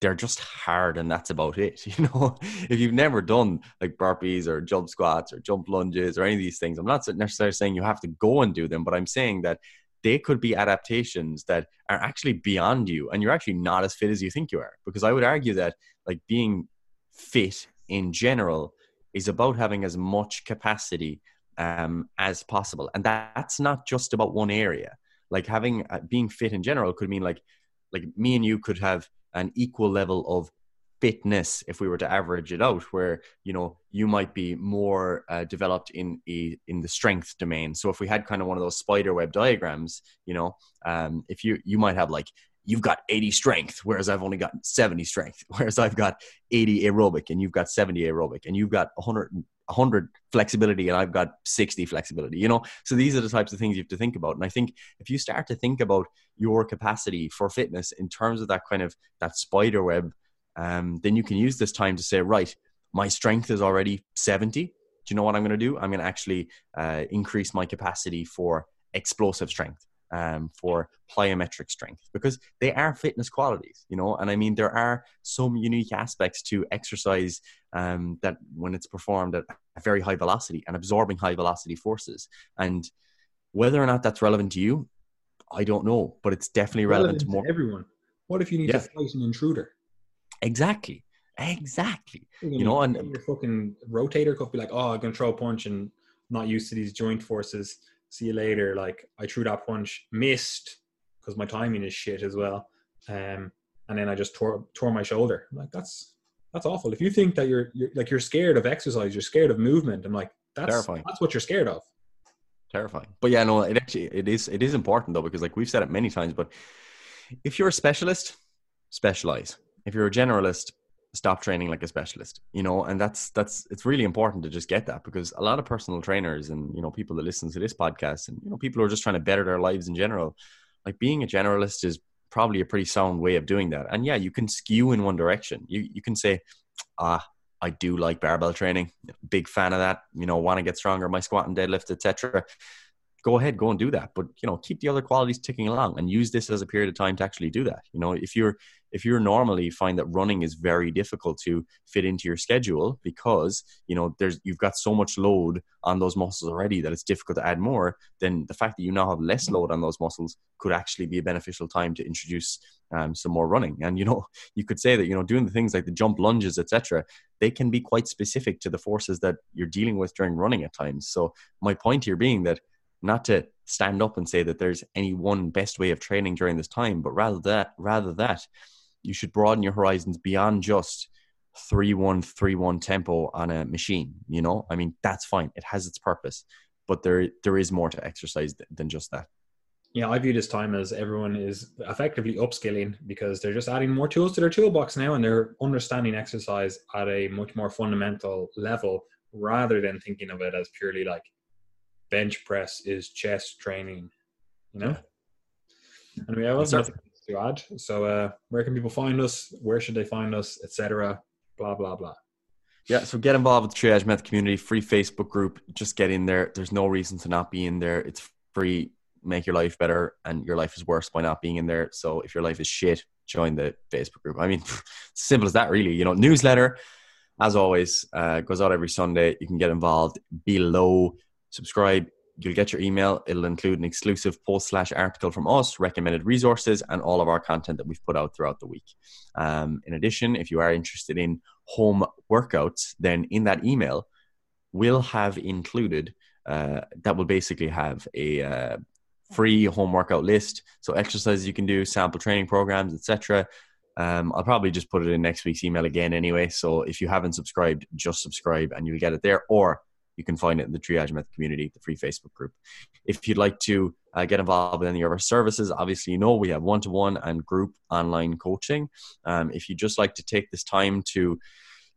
they're 0.00 0.14
just 0.14 0.38
hard 0.38 0.96
and 0.96 1.10
that's 1.10 1.30
about 1.30 1.58
it. 1.58 1.80
You 1.98 2.04
know, 2.04 2.36
if 2.42 2.78
you've 2.78 2.92
never 2.92 3.20
done 3.20 3.60
like 3.80 3.96
burpees 3.96 4.46
or 4.46 4.60
jump 4.60 4.88
squats 4.88 5.32
or 5.32 5.40
jump 5.40 5.68
lunges 5.68 6.18
or 6.18 6.24
any 6.24 6.34
of 6.34 6.38
these 6.40 6.58
things, 6.58 6.78
I'm 6.78 6.86
not 6.86 7.06
necessarily 7.16 7.52
saying 7.52 7.74
you 7.74 7.82
have 7.82 8.00
to 8.02 8.08
go 8.08 8.42
and 8.42 8.54
do 8.54 8.68
them, 8.68 8.84
but 8.84 8.94
I'm 8.94 9.06
saying 9.06 9.42
that 9.42 9.58
they 10.02 10.18
could 10.18 10.40
be 10.40 10.54
adaptations 10.54 11.44
that 11.44 11.66
are 11.88 11.98
actually 11.98 12.34
beyond 12.34 12.88
you 12.88 13.10
and 13.10 13.22
you're 13.22 13.32
actually 13.32 13.54
not 13.54 13.84
as 13.84 13.94
fit 13.94 14.10
as 14.10 14.22
you 14.22 14.30
think 14.30 14.52
you 14.52 14.58
are. 14.58 14.72
Because 14.86 15.04
i 15.04 15.12
would 15.12 15.24
argue 15.24 15.54
that 15.54 15.74
like 16.06 16.20
being 16.28 16.68
fit 17.12 17.66
in 17.88 18.12
general 18.12 18.74
is 19.14 19.28
about 19.28 19.56
having 19.56 19.84
as 19.84 19.96
much 19.96 20.44
capacity 20.44 21.20
um, 21.56 22.08
as 22.18 22.42
possible. 22.42 22.90
And 22.94 23.02
that, 23.04 23.32
that's 23.34 23.58
not 23.58 23.86
just 23.86 24.14
about 24.14 24.34
one 24.34 24.50
area. 24.50 24.96
Like 25.30 25.46
having 25.46 25.84
uh, 25.90 26.00
being 26.08 26.28
fit 26.28 26.52
in 26.52 26.62
general 26.62 26.92
could 26.92 27.10
mean 27.10 27.22
like 27.22 27.40
like 27.92 28.04
me 28.16 28.36
and 28.36 28.44
you 28.44 28.58
could 28.58 28.78
have 28.78 29.08
an 29.34 29.50
equal 29.54 29.90
level 29.90 30.24
of 30.26 30.50
fitness 31.00 31.62
if 31.68 31.80
we 31.80 31.88
were 31.88 31.98
to 31.98 32.10
average 32.10 32.52
it 32.52 32.62
out 32.62 32.82
where 32.92 33.20
you 33.44 33.52
know 33.52 33.76
you 33.90 34.06
might 34.06 34.34
be 34.34 34.54
more 34.54 35.24
uh, 35.28 35.44
developed 35.44 35.90
in 35.90 36.20
a, 36.28 36.58
in 36.66 36.80
the 36.80 36.88
strength 36.88 37.34
domain 37.38 37.74
so 37.74 37.88
if 37.88 38.00
we 38.00 38.08
had 38.08 38.26
kind 38.26 38.42
of 38.42 38.48
one 38.48 38.56
of 38.56 38.62
those 38.62 38.78
spider 38.78 39.14
web 39.14 39.32
diagrams 39.32 40.02
you 40.26 40.34
know 40.34 40.56
um, 40.86 41.24
if 41.28 41.44
you 41.44 41.58
you 41.64 41.78
might 41.78 41.96
have 41.96 42.10
like 42.10 42.28
you've 42.64 42.80
got 42.80 42.98
80 43.08 43.30
strength 43.30 43.80
whereas 43.84 44.08
i've 44.08 44.22
only 44.22 44.36
got 44.36 44.52
70 44.62 45.04
strength 45.04 45.44
whereas 45.48 45.78
i've 45.78 45.96
got 45.96 46.20
80 46.50 46.82
aerobic 46.82 47.30
and 47.30 47.40
you've 47.40 47.52
got 47.52 47.70
70 47.70 48.00
aerobic 48.00 48.46
and 48.46 48.56
you've 48.56 48.70
got 48.70 48.88
100 48.96 49.30
100 49.68 50.08
flexibility 50.32 50.88
and 50.88 50.96
I've 50.96 51.12
got 51.12 51.32
60 51.44 51.84
flexibility, 51.86 52.38
you 52.38 52.48
know? 52.48 52.62
So 52.84 52.94
these 52.94 53.14
are 53.14 53.20
the 53.20 53.28
types 53.28 53.52
of 53.52 53.58
things 53.58 53.76
you 53.76 53.82
have 53.82 53.88
to 53.88 53.96
think 53.96 54.16
about. 54.16 54.34
And 54.34 54.44
I 54.44 54.48
think 54.48 54.72
if 54.98 55.10
you 55.10 55.18
start 55.18 55.46
to 55.48 55.54
think 55.54 55.80
about 55.80 56.06
your 56.38 56.64
capacity 56.64 57.28
for 57.28 57.50
fitness 57.50 57.92
in 57.92 58.08
terms 58.08 58.40
of 58.40 58.48
that 58.48 58.62
kind 58.68 58.82
of 58.82 58.96
that 59.20 59.36
spider 59.36 59.82
web 59.82 60.12
um, 60.58 60.98
then 61.02 61.16
you 61.16 61.22
can 61.22 61.36
use 61.36 61.56
this 61.56 61.72
time 61.72 61.96
to 61.96 62.02
say, 62.02 62.20
right, 62.20 62.54
my 62.92 63.08
strength 63.08 63.50
is 63.50 63.62
already 63.62 64.04
70. 64.16 64.64
Do 64.66 64.72
you 65.08 65.16
know 65.16 65.22
what 65.22 65.36
I'm 65.36 65.42
going 65.42 65.50
to 65.50 65.56
do? 65.56 65.78
I'm 65.78 65.90
going 65.90 66.00
to 66.00 66.06
actually 66.06 66.48
uh, 66.76 67.04
increase 67.10 67.54
my 67.54 67.64
capacity 67.64 68.24
for 68.24 68.66
explosive 68.92 69.48
strength, 69.48 69.86
um, 70.12 70.50
for 70.60 70.90
plyometric 71.16 71.70
strength, 71.70 72.02
because 72.12 72.38
they 72.60 72.72
are 72.74 72.94
fitness 72.94 73.30
qualities, 73.30 73.86
you 73.88 73.96
know. 73.96 74.16
And 74.16 74.30
I 74.30 74.36
mean, 74.36 74.56
there 74.56 74.70
are 74.70 75.04
some 75.22 75.56
unique 75.56 75.92
aspects 75.92 76.42
to 76.44 76.66
exercise 76.72 77.40
um, 77.72 78.18
that 78.22 78.36
when 78.54 78.74
it's 78.74 78.86
performed 78.86 79.36
at 79.36 79.44
a 79.76 79.80
very 79.80 80.00
high 80.00 80.16
velocity 80.16 80.64
and 80.66 80.74
absorbing 80.74 81.18
high 81.18 81.36
velocity 81.36 81.76
forces. 81.76 82.28
And 82.58 82.84
whether 83.52 83.82
or 83.82 83.86
not 83.86 84.02
that's 84.02 84.22
relevant 84.22 84.52
to 84.52 84.60
you, 84.60 84.88
I 85.52 85.64
don't 85.64 85.84
know, 85.84 86.16
but 86.22 86.32
it's 86.32 86.48
definitely 86.48 86.86
relevant, 86.86 87.22
relevant 87.22 87.30
to 87.30 87.34
more 87.34 87.44
everyone. 87.48 87.84
What 88.26 88.42
if 88.42 88.52
you 88.52 88.58
need 88.58 88.68
yeah. 88.68 88.80
to 88.80 88.80
fight 88.80 89.14
an 89.14 89.22
intruder? 89.22 89.70
Exactly. 90.42 91.04
Exactly. 91.38 92.26
You 92.42 92.64
know, 92.64 92.82
and 92.82 92.96
your 92.96 93.20
fucking 93.20 93.76
rotator 93.90 94.36
cuff 94.36 94.50
be 94.50 94.58
like, 94.58 94.70
oh, 94.72 94.92
I'm 94.92 95.00
gonna 95.00 95.14
throw 95.14 95.30
a 95.30 95.36
punch 95.36 95.66
and 95.66 95.90
not 96.30 96.48
used 96.48 96.68
to 96.70 96.74
these 96.74 96.92
joint 96.92 97.22
forces. 97.22 97.78
See 98.10 98.26
you 98.26 98.32
later. 98.32 98.74
Like 98.74 99.08
I 99.18 99.26
threw 99.26 99.44
that 99.44 99.64
punch, 99.66 100.06
missed 100.10 100.78
because 101.20 101.36
my 101.36 101.44
timing 101.44 101.84
is 101.84 101.94
shit 101.94 102.22
as 102.22 102.34
well. 102.34 102.68
Um, 103.08 103.52
and 103.88 103.98
then 103.98 104.08
I 104.08 104.14
just 104.14 104.34
tore 104.34 104.66
tore 104.74 104.90
my 104.90 105.02
shoulder. 105.02 105.46
I'm 105.52 105.58
like 105.58 105.70
that's 105.70 106.14
that's 106.52 106.66
awful. 106.66 106.92
If 106.92 107.00
you 107.00 107.10
think 107.10 107.36
that 107.36 107.46
you're, 107.46 107.70
you're 107.72 107.90
like 107.94 108.10
you're 108.10 108.20
scared 108.20 108.56
of 108.56 108.66
exercise, 108.66 109.14
you're 109.14 109.22
scared 109.22 109.52
of 109.52 109.58
movement. 109.60 110.04
I'm 110.06 110.12
like 110.12 110.32
that's 110.56 110.70
terrifying. 110.70 111.04
That's 111.06 111.20
what 111.20 111.34
you're 111.34 111.40
scared 111.40 111.68
of. 111.68 111.82
Terrifying. 112.72 113.06
But 113.20 113.30
yeah, 113.30 113.44
no, 113.44 113.62
it 113.62 113.76
actually 113.76 114.06
it 114.06 114.26
is 114.26 114.48
it 114.48 114.62
is 114.62 114.74
important 114.74 115.14
though 115.14 115.22
because 115.22 115.40
like 115.40 115.56
we've 115.56 115.70
said 115.70 115.84
it 115.84 115.90
many 115.90 116.10
times. 116.10 116.32
But 116.32 116.50
if 117.44 117.58
you're 117.58 117.68
a 117.68 117.72
specialist, 117.72 118.36
specialize 118.90 119.56
if 119.88 119.94
you're 119.94 120.06
a 120.06 120.10
generalist 120.10 120.72
stop 121.14 121.40
training 121.42 121.68
like 121.68 121.82
a 121.82 121.88
specialist 121.88 122.40
you 122.52 122.62
know? 122.62 122.84
And 122.84 123.00
that's 123.00 123.30
that's 123.30 123.66
it's 123.70 123.86
really 123.86 124.04
important 124.04 124.44
to 124.44 124.50
just 124.50 124.68
get 124.68 124.86
that 124.86 125.02
because 125.02 125.32
a 125.36 125.42
lot 125.42 125.58
of 125.58 125.64
personal 125.64 126.02
trainers 126.02 126.50
and 126.50 126.74
you 126.74 126.82
know 126.82 126.90
people 126.90 127.16
that 127.16 127.24
listen 127.24 127.50
to 127.50 127.58
this 127.58 127.74
podcast 127.74 128.28
and 128.28 128.38
you 128.44 128.50
know 128.50 128.58
people 128.58 128.80
who 128.80 128.86
are 128.86 128.90
just 128.90 129.02
trying 129.02 129.14
to 129.14 129.20
better 129.20 129.44
their 129.44 129.58
lives 129.58 129.88
in 129.88 129.94
general 129.94 130.36
like 130.86 130.98
being 130.98 131.22
a 131.22 131.26
generalist 131.26 131.84
is 131.84 131.98
probably 132.30 132.60
a 132.60 132.66
pretty 132.66 132.84
sound 132.84 133.20
way 133.20 133.36
of 133.36 133.46
doing 133.46 133.70
that. 133.70 133.86
And 133.90 134.04
yeah 134.04 134.16
you 134.16 134.30
can 134.30 134.46
skew 134.48 134.92
in 134.92 135.02
one 135.02 135.16
direction. 135.16 135.64
You 135.66 135.88
you 135.92 136.02
can 136.02 136.14
say 136.14 136.40
ah 136.98 137.26
I 137.60 137.70
do 137.70 137.96
like 137.96 138.20
barbell 138.20 138.52
training. 138.52 138.92
Big 139.28 139.48
fan 139.48 139.72
of 139.72 139.80
that. 139.80 140.02
You 140.14 140.26
know 140.26 140.36
want 140.36 140.58
to 140.58 140.62
get 140.62 140.76
stronger 140.76 141.08
my 141.08 141.20
squat 141.20 141.48
and 141.48 141.56
deadlift 141.56 141.90
etc 141.90 142.44
go 143.22 143.38
ahead, 143.38 143.56
go 143.56 143.70
and 143.70 143.78
do 143.78 143.90
that. 143.90 144.10
But 144.14 144.26
you 144.42 144.46
know, 144.46 144.56
keep 144.56 144.80
the 144.80 144.88
other 144.88 145.02
qualities 145.02 145.38
ticking 145.38 145.68
along 145.68 145.98
and 145.98 146.10
use 146.10 146.30
this 146.30 146.50
as 146.50 146.62
a 146.62 146.66
period 146.66 146.88
of 146.88 146.94
time 146.94 147.16
to 147.16 147.24
actually 147.24 147.50
do 147.50 147.64
that. 147.64 147.82
You 147.92 148.00
know, 148.00 148.12
if 148.12 148.36
you're 148.36 148.56
if 148.92 149.04
you're 149.04 149.20
normally 149.20 149.70
find 149.70 149.98
that 149.98 150.06
running 150.06 150.42
is 150.42 150.54
very 150.54 150.90
difficult 150.90 151.38
to 151.38 151.64
fit 151.86 152.04
into 152.04 152.28
your 152.28 152.36
schedule 152.36 152.98
because 153.02 153.64
you 153.86 153.94
know 153.94 154.14
there's 154.18 154.40
you've 154.44 154.58
got 154.58 154.76
so 154.76 154.94
much 154.94 155.18
load 155.18 155.62
on 155.84 155.98
those 155.98 156.16
muscles 156.16 156.50
already 156.50 156.80
that 156.80 156.92
it's 156.92 157.02
difficult 157.02 157.36
to 157.36 157.46
add 157.46 157.58
more 157.58 157.96
then 158.20 158.44
the 158.48 158.54
fact 158.54 158.76
that 158.76 158.82
you 158.82 158.92
now 158.92 159.08
have 159.08 159.20
less 159.20 159.50
load 159.50 159.70
on 159.70 159.80
those 159.80 160.00
muscles 160.00 160.36
could 160.58 160.72
actually 160.72 161.06
be 161.06 161.18
a 161.18 161.22
beneficial 161.22 161.68
time 161.68 161.94
to 161.94 162.04
introduce 162.04 162.58
um, 162.92 163.14
some 163.14 163.32
more 163.32 163.48
running 163.48 163.76
and 163.82 163.98
you 163.98 164.04
know 164.04 164.24
you 164.54 164.64
could 164.64 164.80
say 164.80 164.96
that 164.96 165.06
you 165.06 165.14
know 165.14 165.22
doing 165.22 165.44
the 165.44 165.52
things 165.52 165.74
like 165.74 165.84
the 165.84 165.90
jump 165.90 166.18
lunges 166.18 166.58
etc 166.58 167.04
they 167.40 167.50
can 167.50 167.70
be 167.70 167.80
quite 167.80 168.08
specific 168.08 168.60
to 168.60 168.70
the 168.70 168.78
forces 168.78 169.20
that 169.20 169.36
you're 169.54 169.66
dealing 169.66 169.98
with 169.98 170.14
during 170.14 170.34
running 170.34 170.64
at 170.64 170.74
times 170.74 171.08
so 171.08 171.32
my 171.60 171.74
point 171.74 172.04
here 172.04 172.16
being 172.16 172.42
that 172.42 172.60
not 173.02 173.24
to 173.26 173.46
stand 173.64 174.02
up 174.02 174.16
and 174.16 174.28
say 174.28 174.42
that 174.42 174.58
there's 174.58 174.84
any 174.94 175.14
one 175.14 175.50
best 175.50 175.78
way 175.78 175.90
of 175.90 176.00
training 176.00 176.34
during 176.34 176.56
this 176.56 176.68
time, 176.68 177.02
but 177.02 177.12
rather 177.12 177.40
that 177.40 177.74
rather 177.78 178.12
that 178.14 178.46
you 179.02 179.14
should 179.14 179.32
broaden 179.32 179.62
your 179.62 179.72
horizons 179.72 180.18
beyond 180.18 180.62
just 180.62 181.08
three 181.68 181.94
one 181.94 182.22
three 182.22 182.54
one 182.54 182.80
tempo 182.80 183.30
on 183.34 183.50
a 183.50 183.64
machine. 183.64 184.14
You 184.28 184.42
know, 184.42 184.66
I 184.70 184.76
mean 184.76 184.94
that's 185.02 185.24
fine; 185.24 185.50
it 185.54 185.64
has 185.64 185.86
its 185.86 185.98
purpose, 185.98 186.44
but 186.86 187.02
there 187.02 187.28
there 187.44 187.58
is 187.58 187.72
more 187.72 187.90
to 187.90 188.04
exercise 188.04 188.54
than 188.70 188.88
just 188.88 189.10
that. 189.10 189.26
Yeah, 189.94 190.10
I 190.10 190.18
view 190.18 190.32
this 190.34 190.48
time 190.48 190.74
as 190.74 190.92
everyone 190.92 191.34
is 191.34 191.72
effectively 191.80 192.34
upskilling 192.34 192.94
because 193.06 193.40
they're 193.40 193.54
just 193.54 193.68
adding 193.68 193.90
more 193.90 194.06
tools 194.06 194.32
to 194.34 194.40
their 194.40 194.50
toolbox 194.50 194.96
now, 194.96 195.14
and 195.14 195.24
they're 195.24 195.56
understanding 195.62 196.14
exercise 196.14 196.78
at 196.94 197.08
a 197.08 197.28
much 197.28 197.56
more 197.56 197.70
fundamental 197.70 198.48
level 198.56 199.04
rather 199.32 199.80
than 199.80 200.00
thinking 200.00 200.30
of 200.30 200.40
it 200.40 200.54
as 200.54 200.70
purely 200.78 201.04
like 201.04 201.22
bench 202.10 202.44
press 202.44 202.82
is 202.84 203.10
chest 203.10 203.60
training, 203.60 204.10
you 204.72 204.80
know? 204.80 204.96
Yeah. 206.16 206.24
And 206.26 206.36
we 206.36 206.44
have 206.44 206.72
nothing 206.72 206.94
to 207.28 207.38
add. 207.38 207.62
So, 207.76 208.04
uh, 208.04 208.30
where 208.48 208.64
can 208.64 208.74
people 208.74 208.90
find 208.90 209.20
us? 209.20 209.52
Where 209.62 209.80
should 209.80 209.94
they 209.94 210.04
find 210.04 210.34
us, 210.34 210.58
etc.? 210.64 211.20
Blah, 211.56 211.74
blah, 211.74 211.96
blah. 211.96 212.14
Yeah, 212.88 213.00
so 213.00 213.18
get 213.18 213.34
involved 213.34 213.66
with 213.66 213.74
the 213.76 213.88
Triage 213.88 214.06
Method 214.06 214.24
community, 214.24 214.56
free 214.56 214.80
Facebook 214.80 215.28
group. 215.28 215.60
Just 215.74 215.94
get 215.94 216.10
in 216.10 216.24
there. 216.24 216.52
There's 216.54 216.72
no 216.72 216.86
reason 216.86 217.18
to 217.18 217.28
not 217.28 217.50
be 217.50 217.66
in 217.66 217.78
there. 217.78 218.00
It's 218.00 218.28
free. 218.54 218.92
Make 219.22 219.46
your 219.46 219.54
life 219.54 219.76
better, 219.76 220.14
and 220.24 220.46
your 220.46 220.56
life 220.56 220.76
is 220.76 220.86
worse 220.86 221.10
by 221.10 221.20
not 221.20 221.42
being 221.42 221.56
in 221.56 221.66
there. 221.66 221.90
So 221.92 222.22
if 222.22 222.34
your 222.34 222.42
life 222.42 222.60
is 222.60 222.66
shit, 222.66 223.04
join 223.26 223.56
the 223.56 223.74
Facebook 223.92 224.22
group. 224.22 224.38
I 224.40 224.48
mean, 224.48 224.62
simple 225.14 225.46
as 225.46 225.52
that, 225.52 225.70
really. 225.70 225.92
You 225.92 226.04
know, 226.04 226.14
newsletter, 226.14 226.78
as 227.38 227.56
always, 227.56 228.06
uh, 228.14 228.40
goes 228.40 228.62
out 228.62 228.72
every 228.72 228.88
Sunday. 228.88 229.36
You 229.38 229.46
can 229.46 229.58
get 229.58 229.70
involved 229.70 230.18
below 230.46 231.14
subscribe. 231.50 232.06
You'll 232.38 232.54
get 232.54 232.72
your 232.72 232.80
email. 232.80 233.22
It'll 233.26 233.44
include 233.44 233.78
an 233.78 233.84
exclusive 233.84 234.42
post 234.44 234.68
slash 234.68 234.92
article 234.92 235.30
from 235.30 235.48
us, 235.48 235.80
recommended 235.80 236.24
resources, 236.24 236.82
and 236.88 237.02
all 237.02 237.20
of 237.20 237.28
our 237.28 237.40
content 237.40 237.78
that 237.78 237.86
we've 237.86 238.04
put 238.06 238.16
out 238.16 238.36
throughout 238.36 238.60
the 238.60 238.66
week. 238.66 238.84
Um, 239.34 239.80
in 239.86 239.94
addition, 239.94 240.36
if 240.36 240.50
you 240.50 240.60
are 240.60 240.72
interested 240.72 241.18
in 241.18 241.40
home 241.64 242.04
workouts, 242.30 242.94
then 243.00 243.24
in 243.30 243.44
that 243.44 243.64
email, 243.64 244.06
we'll 244.72 245.02
have 245.02 245.36
included 245.36 246.14
uh, 246.48 246.80
that 247.02 247.16
will 247.16 247.26
basically 247.26 247.68
have 247.68 248.08
a 248.14 248.42
uh, 248.42 248.76
free 249.32 249.66
home 249.66 249.92
workout 249.92 250.24
list. 250.24 250.62
So 250.80 250.94
exercises 250.94 251.46
you 251.46 251.52
can 251.52 251.66
do, 251.66 251.84
sample 251.84 252.20
training 252.20 252.46
programs, 252.46 252.94
etc. 252.94 253.46
Um, 253.98 254.32
I'll 254.34 254.44
probably 254.44 254.70
just 254.70 254.90
put 254.90 255.02
it 255.02 255.10
in 255.10 255.20
next 255.20 255.44
week's 255.44 255.64
email 255.64 255.84
again 255.84 256.14
anyway. 256.14 256.48
So 256.48 256.82
if 256.82 257.00
you 257.00 257.08
haven't 257.08 257.34
subscribed, 257.34 257.86
just 257.94 258.22
subscribe 258.22 258.72
and 258.72 258.86
you'll 258.86 258.98
get 258.98 259.12
it 259.12 259.22
there. 259.22 259.42
Or 259.50 259.80
you 260.18 260.24
can 260.24 260.36
find 260.36 260.60
it 260.60 260.66
in 260.66 260.72
the 260.72 260.78
Triage 260.78 261.12
Method 261.12 261.32
community, 261.32 261.70
the 261.72 261.80
free 261.80 261.96
Facebook 261.96 262.34
group. 262.34 262.52
If 263.04 263.28
you'd 263.28 263.38
like 263.38 263.58
to 263.60 263.94
uh, 264.14 264.24
get 264.24 264.40
involved 264.40 264.80
with 264.80 264.88
any 264.88 265.02
of 265.02 265.10
our 265.10 265.18
services, 265.18 265.70
obviously, 265.70 266.12
you 266.12 266.18
know 266.18 266.34
we 266.34 266.48
have 266.50 266.62
one 266.62 266.80
to 266.82 266.90
one 266.90 267.16
and 267.16 267.46
group 267.46 267.74
online 267.90 268.36
coaching. 268.36 268.88
Um, 269.24 269.50
if 269.52 269.68
you 269.68 269.76
just 269.76 269.98
like 269.98 270.14
to 270.16 270.24
take 270.24 270.50
this 270.50 270.64
time 270.64 271.02
to 271.12 271.38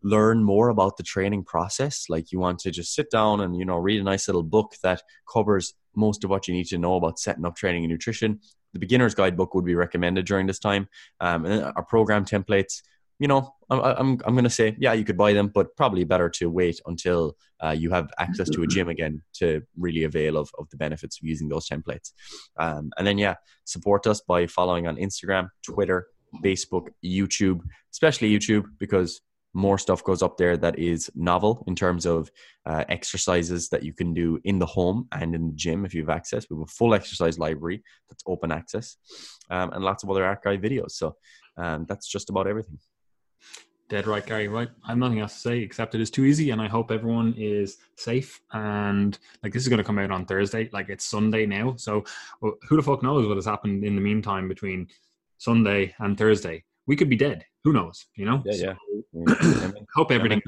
learn 0.03 0.43
more 0.43 0.69
about 0.69 0.97
the 0.97 1.03
training 1.03 1.43
process, 1.43 2.05
like 2.09 2.31
you 2.31 2.39
want 2.39 2.59
to 2.59 2.71
just 2.71 2.93
sit 2.93 3.09
down 3.09 3.41
and 3.41 3.57
you 3.57 3.65
know 3.65 3.77
read 3.77 3.99
a 3.99 4.03
nice 4.03 4.27
little 4.27 4.43
book 4.43 4.75
that 4.83 5.01
covers 5.31 5.73
most 5.95 6.23
of 6.23 6.29
what 6.29 6.47
you 6.47 6.53
need 6.53 6.67
to 6.67 6.77
know 6.77 6.95
about 6.95 7.19
setting 7.19 7.45
up 7.45 7.55
training 7.55 7.83
and 7.83 7.91
nutrition, 7.91 8.39
the 8.73 8.79
beginner's 8.79 9.15
guidebook 9.15 9.53
would 9.53 9.65
be 9.65 9.75
recommended 9.75 10.25
during 10.25 10.47
this 10.47 10.59
time. 10.59 10.87
Um, 11.19 11.45
and 11.45 11.63
our 11.75 11.83
program 11.83 12.25
templates 12.25 12.81
you 13.21 13.27
know, 13.27 13.53
I'm 13.69 13.79
I'm 13.79 14.19
I'm 14.25 14.33
going 14.33 14.45
to 14.45 14.49
say, 14.49 14.75
yeah, 14.79 14.93
you 14.93 15.05
could 15.05 15.15
buy 15.15 15.31
them, 15.31 15.49
but 15.53 15.75
probably 15.75 16.03
better 16.03 16.27
to 16.39 16.49
wait 16.49 16.81
until 16.87 17.37
uh, 17.63 17.69
you 17.69 17.91
have 17.91 18.09
access 18.17 18.49
to 18.49 18.63
a 18.63 18.67
gym 18.67 18.89
again 18.95 19.21
to 19.33 19.61
really 19.77 20.05
avail 20.05 20.37
of, 20.37 20.49
of 20.57 20.67
the 20.71 20.77
benefits 20.77 21.19
of 21.19 21.27
using 21.27 21.47
those 21.47 21.69
templates. 21.69 22.13
Um, 22.57 22.89
and 22.97 23.05
then, 23.05 23.19
yeah, 23.19 23.35
support 23.65 24.07
us 24.07 24.21
by 24.21 24.47
following 24.47 24.87
on 24.87 24.95
Instagram, 24.95 25.49
Twitter, 25.63 26.07
Facebook, 26.43 26.87
YouTube, 27.05 27.61
especially 27.91 28.35
YouTube, 28.35 28.65
because 28.79 29.21
more 29.53 29.77
stuff 29.77 30.03
goes 30.03 30.23
up 30.23 30.37
there 30.37 30.57
that 30.57 30.79
is 30.79 31.11
novel 31.13 31.63
in 31.67 31.75
terms 31.75 32.07
of 32.07 32.31
uh, 32.65 32.85
exercises 32.89 33.69
that 33.69 33.83
you 33.83 33.93
can 33.93 34.15
do 34.15 34.39
in 34.45 34.57
the 34.57 34.65
home 34.65 35.07
and 35.11 35.35
in 35.35 35.47
the 35.47 35.53
gym 35.53 35.85
if 35.85 35.93
you 35.93 36.01
have 36.01 36.09
access. 36.09 36.47
We 36.49 36.55
have 36.55 36.63
a 36.63 36.71
full 36.71 36.95
exercise 36.95 37.37
library 37.37 37.83
that's 38.09 38.23
open 38.25 38.51
access 38.51 38.97
um, 39.51 39.73
and 39.73 39.83
lots 39.83 40.01
of 40.01 40.09
other 40.09 40.25
archive 40.25 40.61
videos. 40.61 40.91
So 40.91 41.17
um, 41.57 41.85
that's 41.87 42.07
just 42.07 42.31
about 42.31 42.47
everything. 42.47 42.79
Dead 43.91 44.07
right, 44.07 44.25
Gary. 44.25 44.47
Right. 44.47 44.69
I 44.85 44.91
have 44.91 44.97
nothing 44.97 45.19
else 45.19 45.33
to 45.33 45.39
say 45.39 45.59
except 45.59 45.95
it 45.95 45.99
is 45.99 46.09
too 46.09 46.23
easy, 46.23 46.51
and 46.51 46.61
I 46.61 46.69
hope 46.69 46.91
everyone 46.91 47.33
is 47.37 47.77
safe. 47.97 48.39
And 48.53 49.19
like 49.43 49.51
this 49.51 49.63
is 49.63 49.67
going 49.67 49.79
to 49.79 49.83
come 49.83 49.99
out 49.99 50.11
on 50.11 50.25
Thursday, 50.25 50.69
like 50.71 50.87
it's 50.87 51.03
Sunday 51.03 51.45
now. 51.45 51.75
So 51.75 52.05
well, 52.39 52.53
who 52.69 52.77
the 52.77 52.83
fuck 52.83 53.03
knows 53.03 53.27
what 53.27 53.35
has 53.35 53.45
happened 53.45 53.83
in 53.83 53.95
the 53.95 54.01
meantime 54.01 54.47
between 54.47 54.87
Sunday 55.39 55.93
and 55.99 56.17
Thursday? 56.17 56.63
We 56.87 56.95
could 56.95 57.09
be 57.09 57.17
dead. 57.17 57.43
Who 57.65 57.73
knows? 57.73 58.05
You 58.15 58.27
know. 58.27 58.41
Yeah, 58.45 58.75
yeah. 59.13 59.25
So, 59.27 59.73
hope 59.93 60.13
everything 60.13 60.41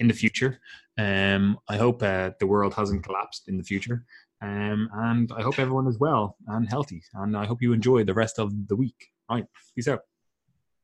in 0.00 0.08
the 0.08 0.12
future. 0.12 0.58
Um, 0.98 1.60
I 1.68 1.76
hope 1.76 2.02
uh, 2.02 2.30
the 2.40 2.48
world 2.48 2.74
hasn't 2.74 3.04
collapsed 3.04 3.46
in 3.46 3.56
the 3.56 3.62
future. 3.62 4.04
Um, 4.40 4.90
and 4.94 5.30
I 5.30 5.42
hope 5.42 5.60
everyone 5.60 5.86
is 5.86 6.00
well 6.00 6.36
and 6.48 6.68
healthy. 6.68 7.04
And 7.14 7.36
I 7.36 7.46
hope 7.46 7.62
you 7.62 7.72
enjoy 7.72 8.02
the 8.02 8.14
rest 8.14 8.40
of 8.40 8.66
the 8.66 8.74
week. 8.74 9.12
All 9.28 9.36
right. 9.36 9.46
Peace 9.76 9.86
out. 9.86 10.00